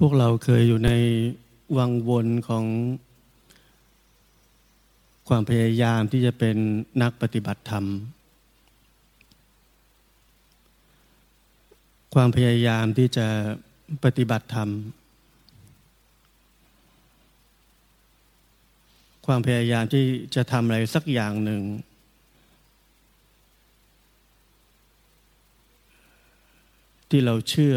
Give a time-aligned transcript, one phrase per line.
[0.00, 0.90] พวกเราเคยอยู่ใน
[1.76, 2.64] วังวนของ
[5.28, 6.56] ความพยายามที่จะเป็น
[7.02, 7.84] นักปฏิบัติธรรม
[12.14, 13.26] ความพยายามที่จะ
[14.04, 14.70] ปฏิบัติธรรม
[19.26, 21.62] ความพยายามที่จะทำอะไรสักอย่างหนึ่ง
[27.10, 27.76] ที่เราเชื่อ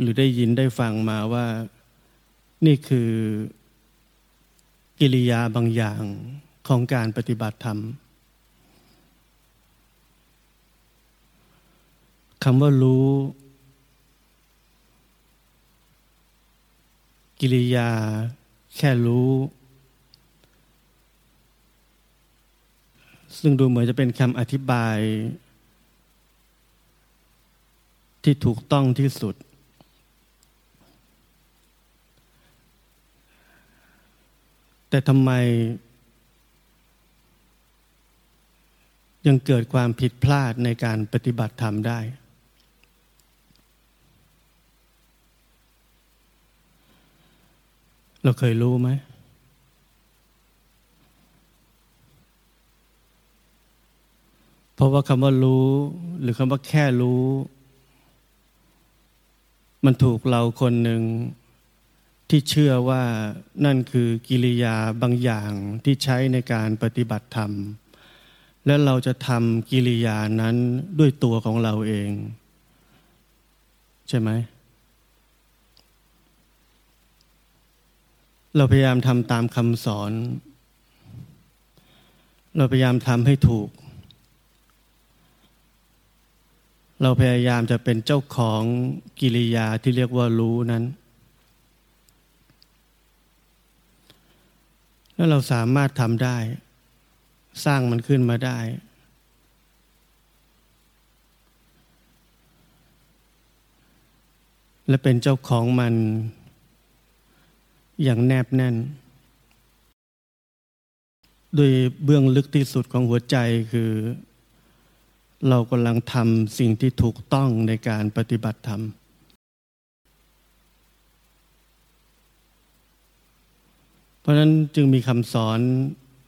[0.00, 1.46] หรือได้ยินได้ฟังมาว่า
[2.66, 3.10] นี่คือ
[5.00, 6.02] กิริยาบางอย่าง
[6.68, 7.78] ของการปฏิบัติธรรม
[12.44, 13.08] คำว่ารู้
[17.40, 17.90] กิริยา
[18.76, 19.30] แค่รู้
[23.38, 24.98] ซึ่งดูเหมือนจะเป็นคำอธิบาย
[28.22, 29.34] ที่ถูกต้องที่สุด
[34.88, 35.30] แต่ทำไม
[39.26, 41.98] ยังเกิดความผิดพลาดในการปฏิบัติธรรมได้
[48.22, 48.88] เราเคยรู้ไหม
[54.74, 55.66] เพราะว่าคำว่ารู้
[56.20, 57.24] หรือคำว่าแค่รู้
[59.84, 61.02] มันถูกเราคนหนึ่ง
[62.28, 63.02] ที่เชื่อว่า
[63.64, 65.50] นั่นคือกิริยาบางอย่าง
[65.84, 67.52] ที่ใช้ในการปฏิบัติธรรม
[68.66, 70.56] และเราจะทำกิริยานั้น
[70.98, 72.10] ด้วยตัวของเราเอง
[74.08, 74.30] ใช่ไหม
[78.56, 80.12] เราพยายามทำตามคำสอน
[82.56, 83.68] เราพยายามทำให้ถูก
[87.02, 88.62] เราพยายามจะเป็นเจ้าของ
[89.20, 90.84] กิริยาที่เรียกว่ารู้นั้น
[95.16, 96.38] แล้วเราสามารถทำได้
[97.64, 98.58] สร้างมันขึ้นมาได้
[104.88, 105.94] และเป็นเจ้าของมัน
[108.02, 108.76] อย่างแนบแน่น
[111.54, 111.72] โดย
[112.04, 113.36] เบื้องลึกที่สุดของหัวใจ
[113.72, 113.92] คือ
[115.48, 118.82] เรากำลังทำสิ่งที่ถูกต้องในการปฏิบัติธรรม
[124.15, 125.58] เพ ราะนั้นจึงมีคำสอน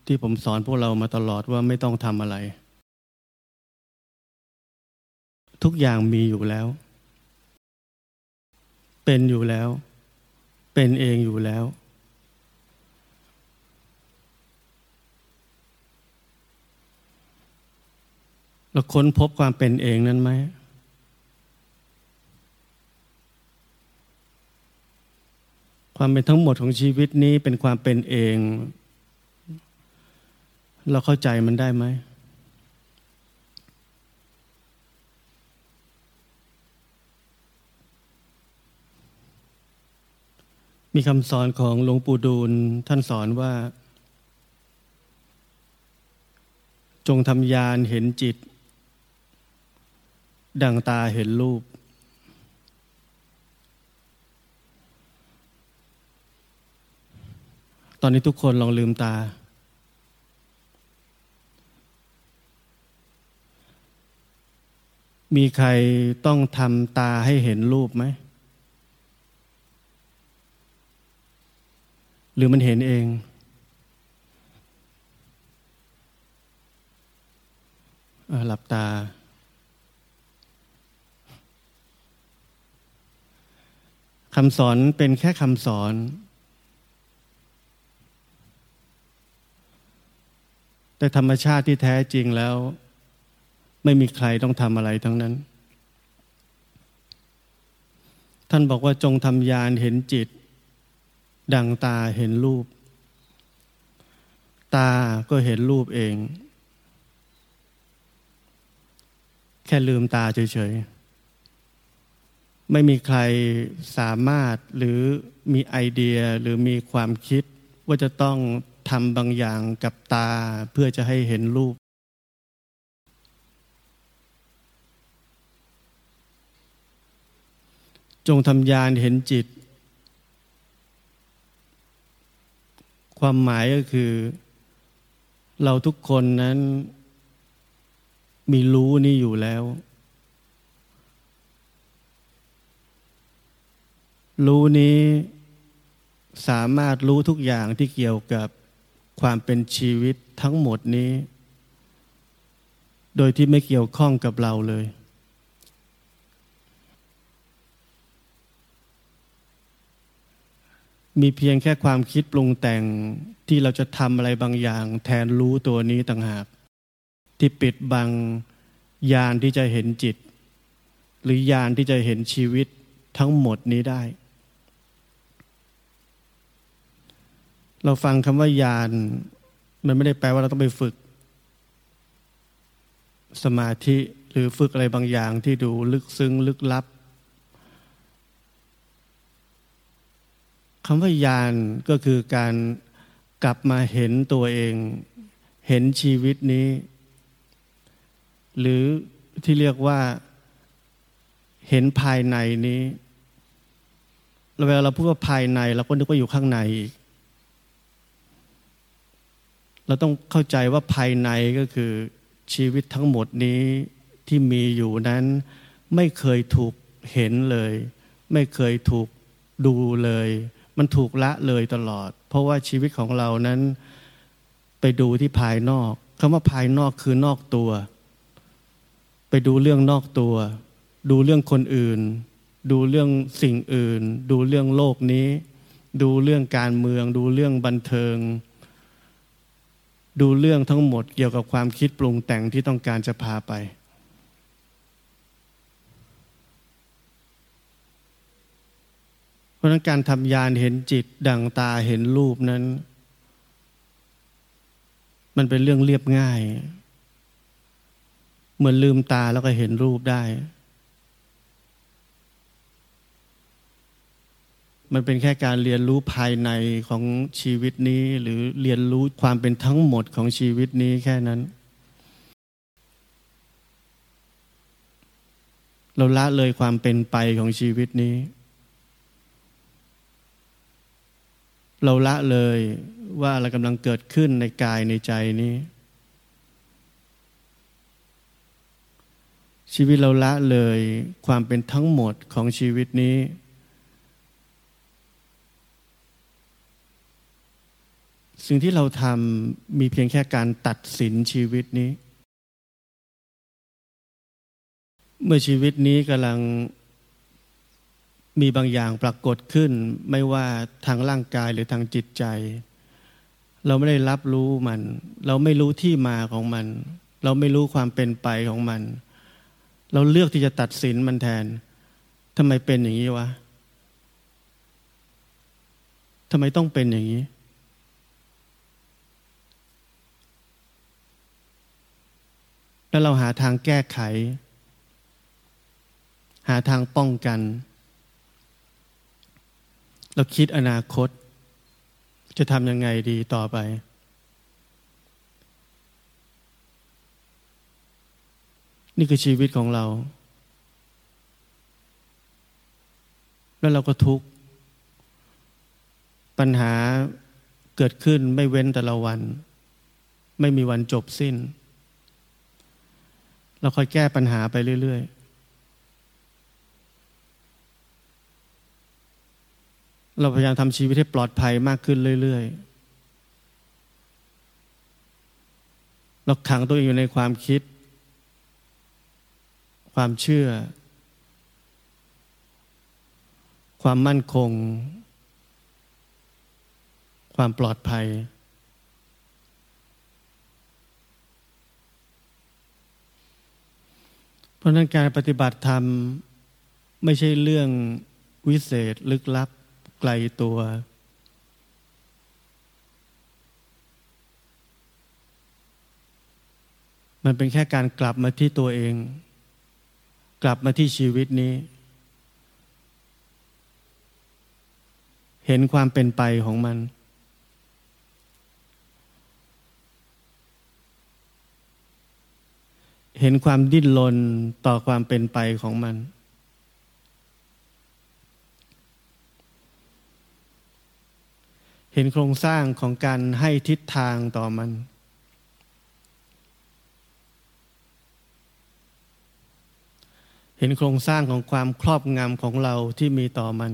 [0.06, 2.36] ที่ผมสอนพวกเรามาตลอดว่าไม่ต้องทำอะไร
[5.62, 6.66] ทุกอย่างมีอยู่แล้ว
[9.04, 9.68] เป็นอยู่แล้ว
[10.74, 11.64] เป็นเองอยู่แล้ว
[18.72, 20.30] เราค้นพบความเป็นเองนั้นไหม
[26.00, 28.36] ความเป็นทั้งหมดของชีวิตนี้เป็นความเป็นเอง
[30.90, 31.84] เราเข้าใจมันได้ไหม
[40.94, 42.50] มีคำสอนของหลวงปู่ดูล
[42.88, 43.52] ท่านสอนว่า
[47.08, 48.36] จงทำยานเห็นจิต
[50.62, 51.62] ดังตาเห็นรูป
[58.02, 59.14] ตอนนี้ทุกคนลองลืมตา
[65.36, 65.68] มีใคร
[66.26, 68.04] ต้องทำตาให้เห็นรูปไหม
[72.36, 73.04] หรือมันเห็นเอง
[78.46, 78.86] หลับตา
[84.34, 85.92] คำสอนเป็นแค่คำสอน
[90.98, 92.56] แต่ธรรมชาติที่แท้จริงแล้ว
[93.84, 95.34] ไม่มีใครต้องทำอะไรทั้งนั้น
[98.50, 100.28] ท่านบอกว่าจงทำยานเห็นจิต
[101.54, 102.64] ดังตาเห็นรูป
[104.76, 104.90] ตา
[105.30, 106.14] ก็เห็นรูปเอง
[109.66, 113.18] แค่ลืมตาเฉยๆ ไม่มีใคร
[113.98, 115.00] สามารถหรือ
[115.52, 117.44] มีไอเดียหรือมีความคิด
[117.86, 118.38] ว่าจะต้อง
[118.90, 120.28] ทำบางอย่างกับตา
[120.72, 121.74] เพื่อจะให้เห็นรูป
[128.28, 129.46] จงทำยานเห็นจิต
[133.18, 134.12] ความหมายก็คือ
[135.64, 136.58] เราทุกคนนั้น
[138.52, 139.62] มีรู้นี่อยู่แล้ว
[144.46, 144.98] รู้นี้
[146.48, 148.48] สามารถรู้ทุกอย่างที่เกี่ยวกับ
[149.20, 151.10] ความเป็นชีวิตทั้งหมดนี้
[153.16, 154.84] โดยที่ไม่เกี่ยวข้องกับเราเลย
[161.20, 162.82] มีเพียงแค่ความคิดปรุงแต่ง
[163.48, 166.46] ที่เราจะทำอะไรบางอย่าง แทนรู้ตัวนี้ต่างหาก
[167.38, 168.08] ที่ปิดบัง
[169.12, 170.16] ยานที่จะเห็นจิต
[171.24, 172.66] หรือยานที่จะเห็นชีวิต
[173.18, 174.02] ทั้งหมดนี้ได้
[177.84, 178.90] เราฟังคำว่ายาน
[179.86, 180.94] มันไม่ได้แปลว่าเราต้องไปฝึก
[183.44, 183.96] สมาธิ
[184.30, 186.84] หรือฝึกอะไรบางอย่างที่ดูลึกซึ้งลึกลับ
[190.86, 191.52] คำว่ายาน
[191.88, 192.54] ก็คือการ
[193.44, 194.74] กลับมาเห็นตัวเอง
[195.68, 196.68] เห็นชีวิตนี้
[198.60, 198.82] หรือ
[199.44, 199.98] ที่เรียกว่า
[201.68, 202.36] เห็นภายใน
[202.66, 202.82] นี้
[204.66, 206.92] เวลาเราพูดว่าภายในเราก็นึกว่าอยู่ข้างในอีก
[209.88, 211.92] เราต้องเข้าใจว่าภายในก็คือ
[212.54, 213.62] ชีวิตทั้งหมดนี้
[214.28, 215.24] ที่มีอยู่นั้น
[215.94, 216.72] ไม่เคยถูก
[217.12, 217.72] เห็นเลย
[218.32, 219.08] ไม่เคยถูก
[219.66, 219.74] ดู
[220.04, 220.28] เลย
[220.78, 223.60] มันถูกละเลยตลอด เพราะว่าชีวิตของเรานั้น
[224.80, 227.70] ไปดูที่ภายนอกคำว่าภายนอกคือนอกตัว
[229.30, 230.34] ไปดูเรื่องนอกตัว
[231.10, 232.00] ดูเรื่องคนอื่น
[232.70, 233.08] ดูเรื่อง
[233.42, 235.26] สิ่งอื่น ดูเรื่องโลกนี้
[236.02, 238.16] ดูเรื่องการเมือง ดูเรื่องบันเทิง
[240.20, 243.52] ดูเรื่องทั้งหมดเกี่ยวกับความคิดปรุงแต่งที่ต้องการจะพาไป
[249.54, 252.62] เพราะนั้นการทำยานเห็นจิตดังตาเห็นรูปนั้น
[255.36, 256.40] มันเป็นเรื่องเรียบง่าย
[258.56, 260.22] เหมือนลืมตาแล้วก็เห็นรูปได้
[264.92, 266.50] มันเป็นแค่การเรียนรู้ภายใน
[266.88, 267.02] ของ
[267.40, 271.40] ชีวิตนี้ หรือเรียนรู้ความเป็นทั้งหมดของชีวิตนี้แค่นั้น
[275.96, 278.14] เราละเลยความเป็นไปของชีวิตนี้
[281.84, 282.58] เราละเลย
[283.20, 285.54] ว่าอะไรกำลังเกิดขึ้นในกายในใจนี้
[289.74, 290.78] ชีวิตเราละเลย
[291.26, 293.16] ความเป็นทั้งหมดของชีวิตนี้
[298.46, 301.90] สิ่งที่เราทำมีเพียงแค่การตัดสินชีวิตนี้
[305.24, 306.38] เมื่อชีวิตนี้กำลัง
[308.40, 309.72] มีบางอย่างปรากฏขึ้น
[310.10, 310.46] ไม่ว่า
[310.86, 312.24] ทางร่างกายหรือทางจิตใจ
[313.66, 314.80] เราไม่ได้รับรู้มัน
[315.26, 316.66] เราไม่รู้ที่มาของมัน
[317.24, 318.82] เราไม่รู้ความเป็นไปของมัน
[319.92, 321.44] เราเลือกที่จะตัดสินมันแทน
[322.36, 323.28] ทำไมเป็นอย่างนี้วะ
[326.30, 327.22] ทำไมต้องเป็นอย่างนี้
[332.90, 333.98] แล้วเราหาทางแก้ไข
[336.48, 337.40] หาทางป้องกัน
[340.14, 341.08] เราคิดอนาคต
[342.38, 343.56] จะทำยังไงดีต่อไป
[348.98, 349.84] นี่คือชีวิตของเรา
[353.60, 354.26] แล้วเราก็ทุกข์
[356.38, 356.72] ปัญหา
[357.76, 359.20] เกิดขึ้นไม่เว้นแต่ละวัน
[360.40, 361.34] ไม่มีวันจบสิ้น
[363.60, 365.18] เราค่อยแก้ปัญหาไปเรื่อย ๆ
[370.20, 372.68] เราพยายามทำชีวิตให้ปลอดภัยมากขึ้นเรื่อย ๆ
[376.26, 377.60] เราขังตัวเองอยู่ในความคิด
[379.94, 380.46] ความเชื่อ
[383.82, 384.50] ความมั่นคง
[387.36, 388.06] ความปลอดภัย
[394.58, 395.84] เพราะนั้นการปฏิบัติธรรม
[397.04, 397.68] ไม่ใช่เรื่อง
[398.48, 399.48] วิเศษลึกลับ
[400.00, 400.10] ไกล
[400.42, 400.58] ตัว
[407.24, 408.94] มันเป็นแค่การกลับมาที่ตัวเอง
[410.42, 411.52] กลับมาที่ชีวิตนี้
[415.46, 416.76] เห็นความเป็นไปของมัน
[423.20, 424.16] เห็นความดิ้นรน
[424.66, 425.96] ต่อความเป็นไปของมัน
[431.94, 434.70] เห็นโครงสร้างของการให้ทิศทางต่อมัน
[440.58, 443.72] เห็นโครงสร้างของความครอบงำของเราที่มีต่อมัน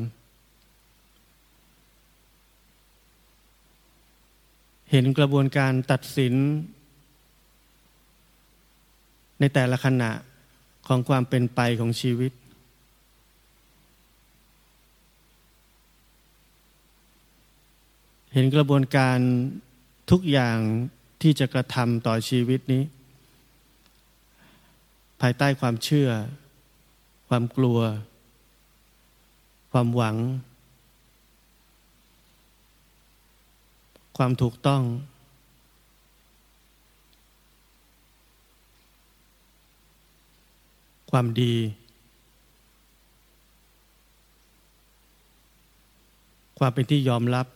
[4.91, 6.35] เห็นกระบวนการตัดสิน
[9.45, 10.13] ในแต่ละขณะ
[10.89, 12.33] ของความเป็นไปของชีวิต
[18.33, 19.19] เห็นกระบวนการ
[20.11, 20.59] ทุกอย่าง
[21.23, 22.83] ที่จะกระทำต่อชีวิตนี้
[25.21, 26.09] ภายใต้ความเชื่อ
[27.29, 27.81] ความกลัว
[29.73, 30.17] ความหวัง
[34.17, 34.83] ความถูกต้อง
[41.18, 41.54] ความดี
[46.59, 47.47] ความเป็นที่ยอมรับ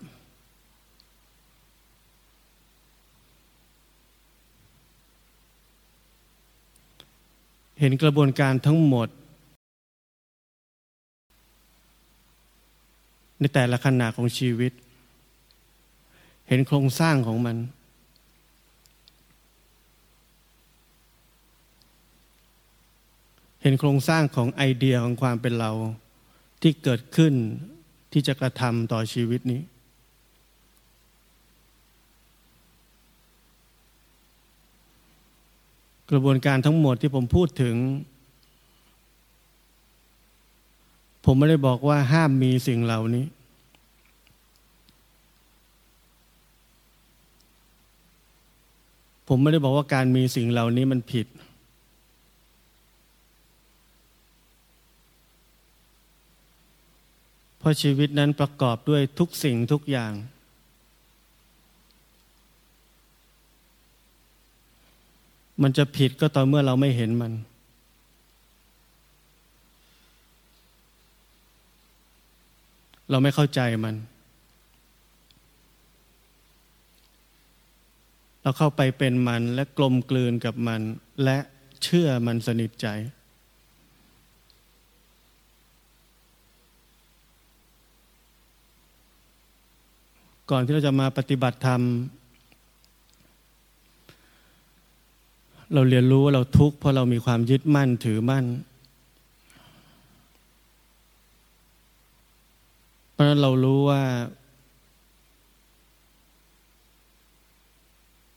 [7.80, 9.08] เห็นกระบวนการทั้งหมด
[13.38, 14.72] ในแต่ละขณะของชีวิต
[16.48, 17.56] เห็นโครงสร้างของมัน
[23.68, 25.72] เห็นโครงสร้างของไอเดียของความเป็นเรา
[26.62, 27.34] ที่เกิดขึ้น
[28.12, 29.60] ที่จะกระทำต่อชีวิตนี้
[36.10, 37.76] กระบวนการทั้งหมดที่ผมพูดถึง
[41.24, 43.26] ผมไม่ได้บอกว่าห้ามมีสิ่งเหล่านี้
[49.28, 51.28] ผมไม่ได้บอกว่าการมีสิ่งเหล่านี้มันผิด
[57.57, 60.12] เพ ราะชีวิตนั้นประกอบด้วยทุกสิ่งทุกอย่าง
[65.62, 67.32] มันจะผิดก็ต่อเมื่อเราไม่เห็นมัน
[73.10, 73.96] เราไม่เข้าใจมัน
[78.42, 80.80] เราเข้าไปเป็นมันและกลมกลืนกับมัน
[81.24, 81.38] และ
[81.82, 82.86] เชื่อมันสนิทใจ
[90.50, 91.82] ก่อนที่เราจะมาปฏิบัติธรรม
[95.74, 98.46] เราเรียนรู้ว่าเราทุกข์เพราะเรามีความยึดมั่นถือมั่น
[103.12, 104.02] เพราะนั้นเรารู้ว่า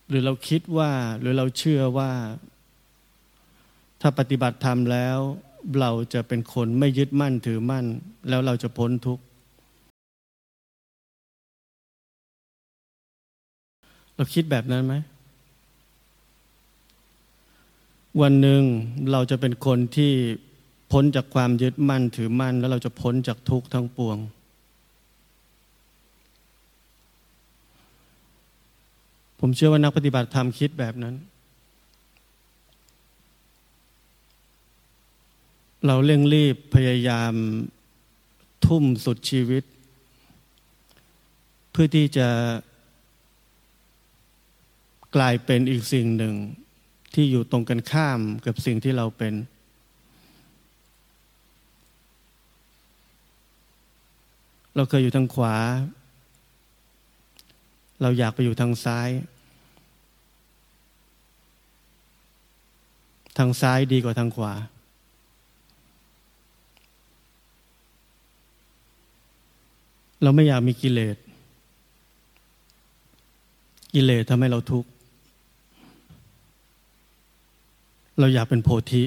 [0.08, 2.12] หรือเราคิดว่า หรือเราเชื่อว่า
[4.01, 5.18] ถ้าปฏิบัติธรรมแล้ว
[5.80, 7.86] เราจะเป็นคนไม่ยึดมั่นถือมั่น
[8.30, 9.24] แล้วเราจะพ้นทุกข์
[14.21, 14.95] เราคิดแบบนั้นไหม
[18.21, 18.63] วันหนึ่ง
[19.11, 20.11] เราจะเป็นคนที่
[20.91, 24.17] พ้นจากความยึดมั่นถือมั่น แล้วเราจะพ้นจากทุกข์ทั้งปวง
[29.39, 31.15] ผมเชื่อว่านักปฏิบัติธรรมคิดแบบนั้น
[35.85, 37.33] เราเร่งรีบพยายาม
[38.65, 39.63] ทุ่มสุดชีวิต
[41.71, 42.29] เพื่อที่จะ
[45.15, 46.36] กลายเป็นอีกสิ่งหนึ่ง
[47.13, 49.34] ที่อยู่ตรงกันข้ามกับสิ่งที่เราเป็น
[54.75, 55.56] เราเคยอยู่ทางขวา
[58.01, 59.10] เราอยากไปอยู่ทางซ้าย
[63.38, 64.53] ทางซ้ายดีกว่าทางขวา
[70.24, 71.18] เราไม่อยากมีกิเลส
[73.94, 74.89] กิเลสทำให้เราทุกข์
[78.21, 79.03] เราอยากเป็นโพธิ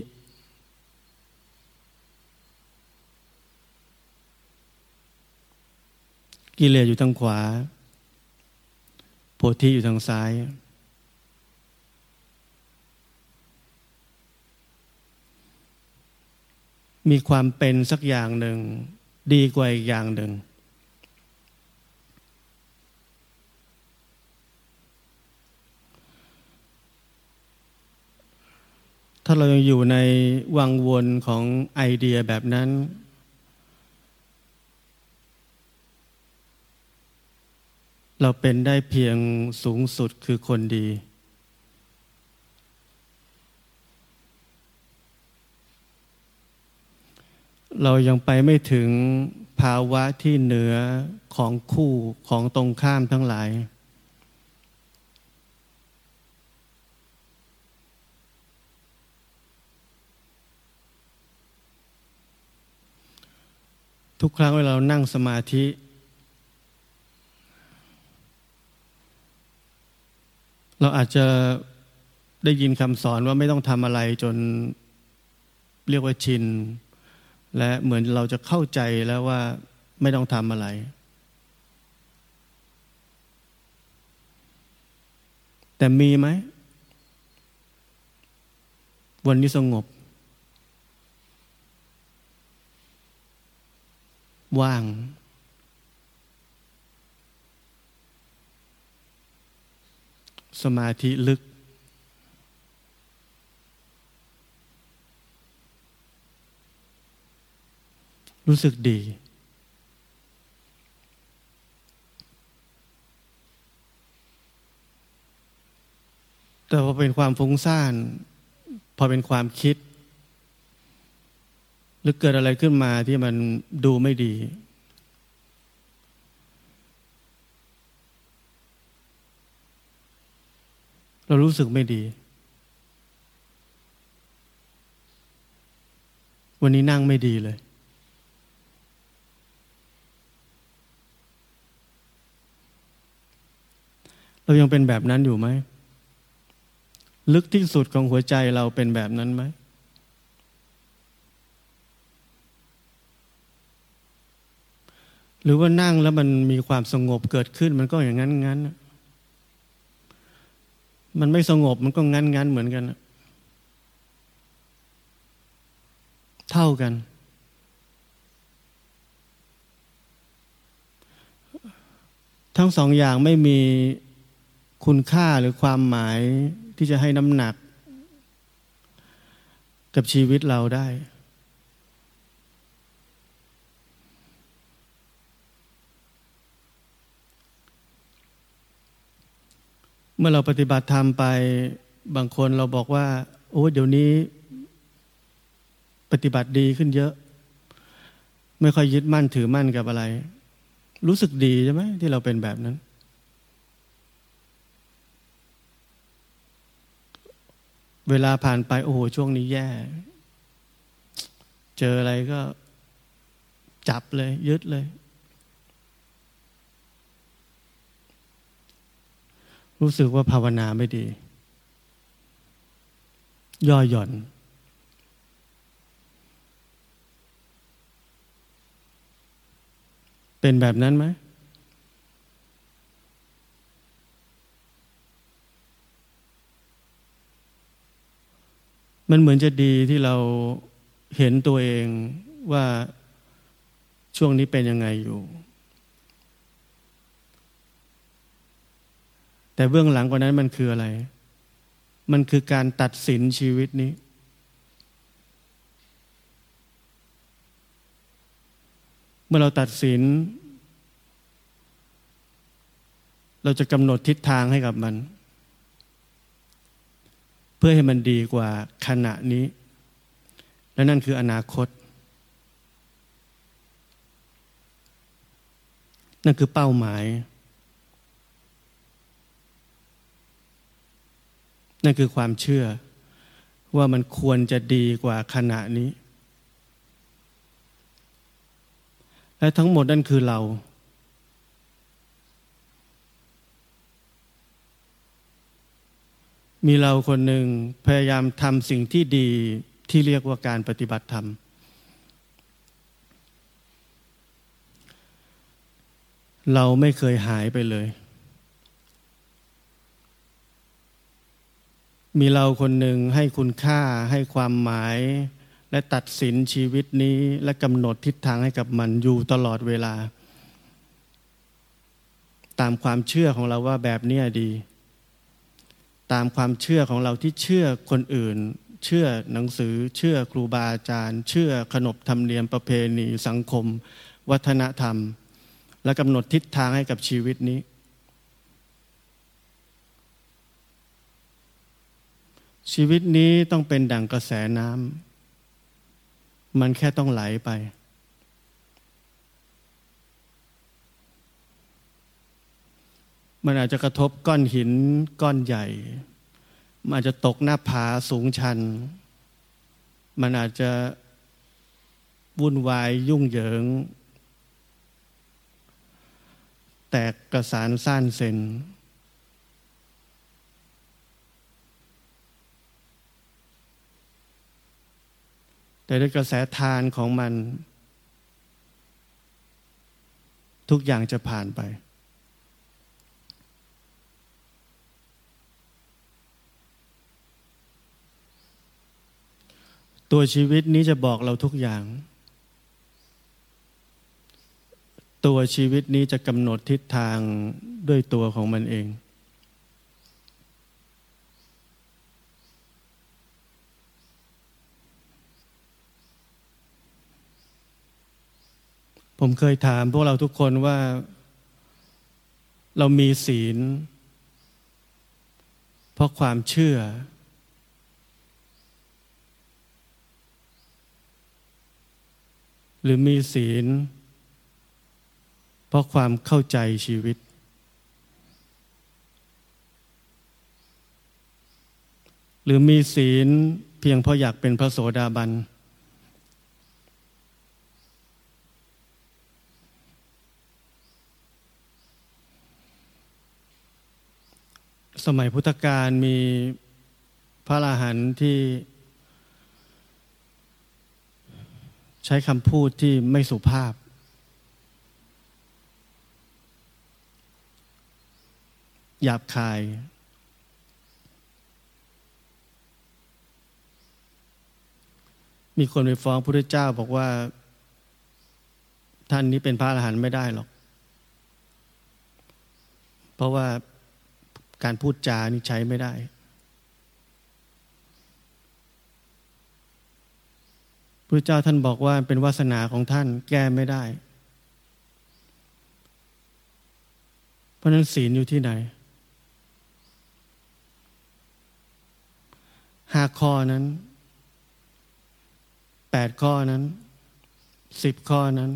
[6.58, 7.40] กิเลสอยู่ทางขวา
[9.36, 10.30] โพธิอยู่ทางซ้าย
[17.10, 18.58] มีความเป็นสักอย่างหนึ่ง
[19.32, 20.30] ดีกว่าอีกอย่างหนึ่ง
[29.26, 29.96] ถ้าเรายังอยู่ใน
[30.56, 31.42] วังวนของ
[31.76, 32.68] ไอเดียแบบนั้น
[38.20, 39.16] เราเป็นได้เพียง
[39.62, 40.86] สูงสุดคือคนดี
[47.82, 48.88] เรายังไปไม่ถึง
[49.60, 50.74] ภาวะที่เหนือ
[51.36, 51.92] ของคู่
[52.28, 53.48] ของตรงข้ามทั้งหลาย
[64.26, 65.64] ทุกครั้งเวลาเรานั่งสมาธิ
[70.80, 71.24] เราอาจจะ
[72.44, 74.36] ได้ยินคำสอนว่าไม่ต้องทำอะไรจน
[75.90, 76.44] เรียกว่าชิน
[77.58, 79.40] และเหมือนเราจะเข้าใจแล้วว่า
[80.02, 80.66] ไม่ต้องทำอะไร
[85.78, 86.26] แต่มีไหม
[89.26, 89.84] วันนี้สงบ
[94.60, 94.82] ว่าง
[100.62, 101.40] สมาธิลึก
[108.48, 108.98] รู้สึกดี
[116.68, 117.92] แต่พอเป็นความฟุ้งซ่าน
[118.96, 119.76] พอเป็นความคิด
[122.04, 123.34] หรือเกิดอะไรขึ้นมาที่มัน
[123.84, 124.32] ดูไม่ดี
[131.26, 132.02] เรารู้สึกไม่ดี
[136.62, 137.56] วันนี้นั่งไม่ดีเลย
[144.44, 145.48] เรายังเป็นแบบนั้นอยู่ไหม
[147.32, 149.42] ลึกที่สุดของหัวใจเราเป็นแบบนั้นไหม
[155.44, 158.58] หรือว่านั่งแล้วมันมีความสงบเกิดขึ้น มันก็อย่างนั้นงั้น
[161.20, 162.84] มันไม่สงบมันก็งั้นงั้นเหมือนกัน
[166.52, 166.92] เท่ากัน
[172.56, 173.58] ทั้งสองอย่างไม่มี
[174.84, 176.18] คุณค่าหรือความหมาย
[176.76, 177.54] ที่จะให้น้ำหนัก
[179.94, 180.86] กับชีวิตเราได้
[190.18, 191.24] เมื่อเราปฏิบัติธรรมไป
[192.16, 193.06] บางคนเราบอกว่า
[193.52, 194.10] โอ้เดี๋ยวนี้
[196.12, 197.12] ปฏิบัติดีขึ้นเยอะ
[198.60, 200.02] ไม่ค่อยยึดมั่นถือมั่นกับอะไร
[201.08, 202.76] รู้สึกดีใช่ไหมที่เราเป็นแบบนั้น
[208.10, 209.68] เวลาผ่านไปโอ้โหช่วงนี้แย่
[211.78, 212.40] เจออะไรก็
[213.88, 214.84] จับเลย ยึดเลย
[219.84, 221.04] รู้สึกว่าภาวนาไม่ดี
[223.68, 224.10] ย่อหย่อน
[230.40, 231.04] เป็นแบบนั้นไหม
[239.10, 240.14] มันเหมือนจะดีที่เรา
[241.16, 241.86] เห็นตัวเอง
[242.52, 242.64] ว่า
[244.16, 245.20] ช่วงนี้เป็นยังไงอยู่
[249.54, 250.86] แต่เบื้องหลังกว่านั้นมันคืออะไร
[252.12, 253.90] มันคือการตัดสินชีวิตนี้
[259.26, 260.02] เมื่อเราตัดสิน
[263.44, 264.94] เราจะกำหนดทิศทางให้กับมัน
[267.56, 268.48] เพื่อให้มันดีกว่า
[268.86, 269.44] ขณะนี้
[270.74, 271.68] และนั่นคืออนาคต
[276.24, 277.04] นั่นคือเป้าหมาย
[281.84, 282.64] นั่นคือความเชื่อ
[283.76, 285.90] ว่ามันควรจะดีกว่าขณะนี้
[289.38, 290.38] และทั้งหมดนั่นคือเรา
[296.66, 297.44] มีเราคนหนึ่ง
[297.86, 299.28] พยายามทำสิ่งที่ดี
[299.90, 301.26] ที่เรียกว่าการปฏิบัติธรรม
[306.54, 307.86] เราไม่เคยหายไปเลย
[312.20, 314.98] มีเราคนหนึ่งให้คุณค่าให้ความหมาย
[315.70, 319.94] และตัดสินชีวิตนี้และกำหนดทิศทางให้กับมันอยู่ตลอดเวลา
[322.60, 324.50] ตามความเชื่อของเราว่าแบบนี้ดี
[326.12, 328.36] ตามความเชื่อของเราที่เชื่อคนอื่น
[328.84, 333.64] เชื่อหนังสือ เชื่อครูบาอาจารย์ เชื่อขนบธรรมเนียมประเพณีสังคม
[334.30, 334.96] วัฒนธรรม
[335.84, 337.58] และกำหนดทิศทางให้กับชีวิตนี้
[342.72, 347.50] ชีวิตนี้ต้องเป็นดั่งกระแสน้ำมันแค่ต้องไหลไป
[353.44, 354.70] มันอาจจะกระทบก้อนหิน
[355.22, 355.66] ก้อนใหญ่
[356.86, 358.58] มันอาจจะตกหน้าผาสูงชัน
[360.20, 360.70] มันอาจจะ
[362.40, 363.64] วุ่นวายยุ่งเหยิง
[366.90, 368.36] แตกกระสานซ่านเซน
[375.86, 377.32] แต่ด้วยกระแสทานของมัน
[380.70, 381.60] ทุกอย่างจะผ่านไป
[390.12, 391.82] ตัวชีวิตนี้จะบอกเราทุกอย่าง
[395.26, 397.18] ตัวชีวิตนี้จะกำหนดทิศทาง
[397.88, 398.86] ด้วยตัวของมันเอง
[409.18, 410.78] ผมเคยถามพวกเราทุกคนว่า
[412.78, 413.58] เรามีศีล
[415.94, 416.76] เพราะความเชื่อ
[422.84, 423.66] หรือมีศีล
[425.68, 427.16] เพราะความเข้าใจชีวิต
[432.44, 433.28] หรือมีศีล
[433.80, 435.30] เพียงเพราะอยากเป็นพระโสดาบัน
[445.06, 446.16] สมัยพุทธกาลมี
[447.46, 448.38] พระอรหันต์ที่
[452.04, 453.72] ใช้คำพูดที่ไม่สุภาพ
[459.02, 459.60] หยาบคาย
[465.58, 467.08] มีคนไปฟ้องพระพุทธเจ้าบอกว่า
[469.10, 470.48] ท่านนี้เป็นพระอรหันต์ไม่ได้หรอก
[473.16, 473.46] เพราะว่า
[474.62, 475.92] การพูดจานี่ใช้ไม่ได้
[481.06, 483.82] พระเจ้าท่านบอกว่าเป็นวาสนาของท่านแก้ไม่ได้
[487.56, 488.50] เพราะนั้นศีลอยู่ที่ไหน
[492.92, 493.64] ห้าข้อนั้น
[495.90, 496.62] แปดข้อนั้น
[497.82, 498.50] สิบข้อนั้น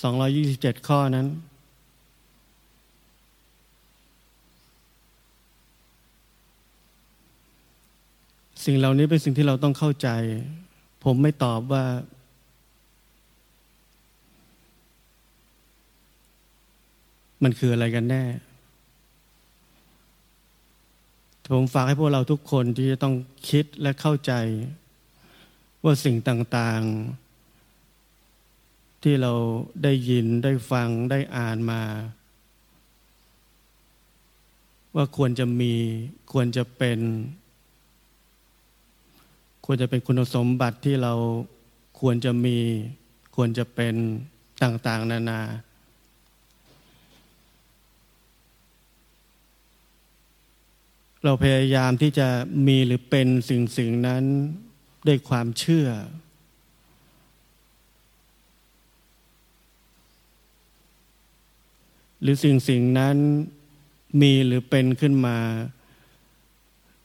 [0.00, 1.26] สองรอยี่สิบเจ็ดข้อนั้น
[8.64, 10.08] สิ่งเหล่านี้เป็นสิ่งที่เราต้องเข้าใจ
[11.04, 11.84] ผมไม่ตอบว่า
[17.42, 18.24] มันคืออะไรกันแน่
[21.54, 23.14] ผมฝากให้พวกเราทุกคนที่จะต้อง
[23.48, 24.32] คิดและเข้าใจ
[25.84, 26.82] ว่าสิ่งต่าง
[28.28, 29.32] ๆ ที่เรา
[29.82, 31.82] ได้ยินได้ฟังได้อ่านมา
[34.94, 35.74] ว่าควรจะมี
[36.32, 36.98] ควรจะเป็น
[39.72, 41.14] ควรจะเป็นคุณสมบัติที่เรา
[42.00, 42.56] ควรจะมี
[43.36, 43.94] ควรจะเป็น
[44.62, 45.40] ต่างๆ นานา
[51.24, 52.28] เราพยายามที่จะ
[52.66, 54.24] มีหรือเป็นสิ่งสิ่งนั้น
[55.06, 55.88] ด้วยความเชื่อ
[62.20, 63.16] หรือสิ่งสิ่งนั้น
[64.20, 65.38] มีหรือเป็นขึ้นมา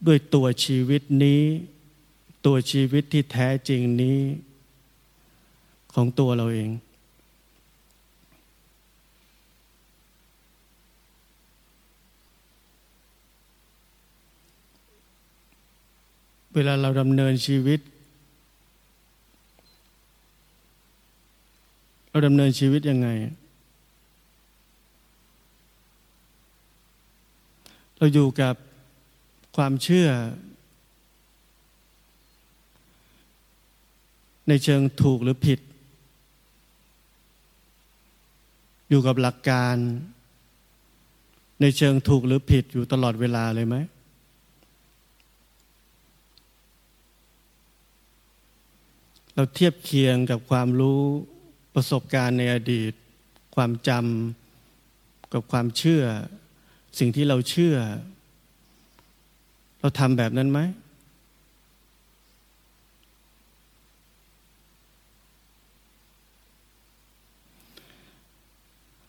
[0.07, 1.41] ด้วยตัวชีวิตนี้
[2.45, 4.19] ตัวชีวิตที่แท้จริงนี้
[5.93, 6.69] ของตัวเราเอง
[16.53, 17.79] เวลาเราดำเนินชีวิต
[22.09, 23.09] เราดำเนินชีวิตยังไง
[27.97, 28.55] เราอยู่กับ
[29.55, 30.07] ความเชื่อ
[34.47, 35.59] ในเชิงถูกหรือผิด
[38.89, 39.75] อยู่กับหลักการ
[41.61, 43.75] ในเชิงถูกหรือผิดอยู่ตลอดเวลาเลยไหม
[49.35, 51.01] เราเทียบเคียงกับความรู้
[51.75, 52.93] ประสบการณ์ในอดีต
[53.55, 56.03] ความจำกับความเชื่อ
[56.99, 57.75] สิ่งที่เราเชื่อ
[59.79, 60.59] เราทำแบบนั้นไหม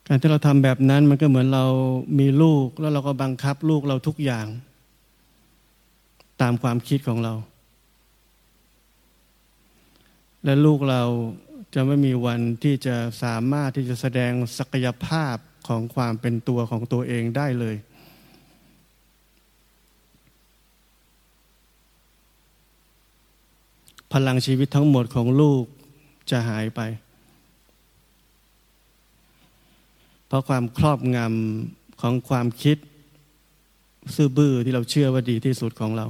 [0.08, 1.66] การที่เราทำแบบนั้นมันก็เหมือนเรา
[2.18, 4.46] มีลูก แล้วเราก็บังคับลูกเราทุกอย่าง
[6.40, 7.34] ตามความคิดของเรา
[10.44, 11.02] และลูกเรา
[11.74, 15.36] จะไม่มีวันที่จะสามารถที่จะแสดงศักยภาพ
[15.68, 17.76] ของความเป็นตัวของตัวเองได้เลย
[24.12, 25.64] พลังชีวิตทั้งหมดของลูก
[26.30, 26.80] จะหายไป
[30.25, 32.76] เพ ราะความครอบงำของความคิด
[34.14, 36.06] ซื่อบื้อที่เราเชื่อว่าดีที่สุดของเรา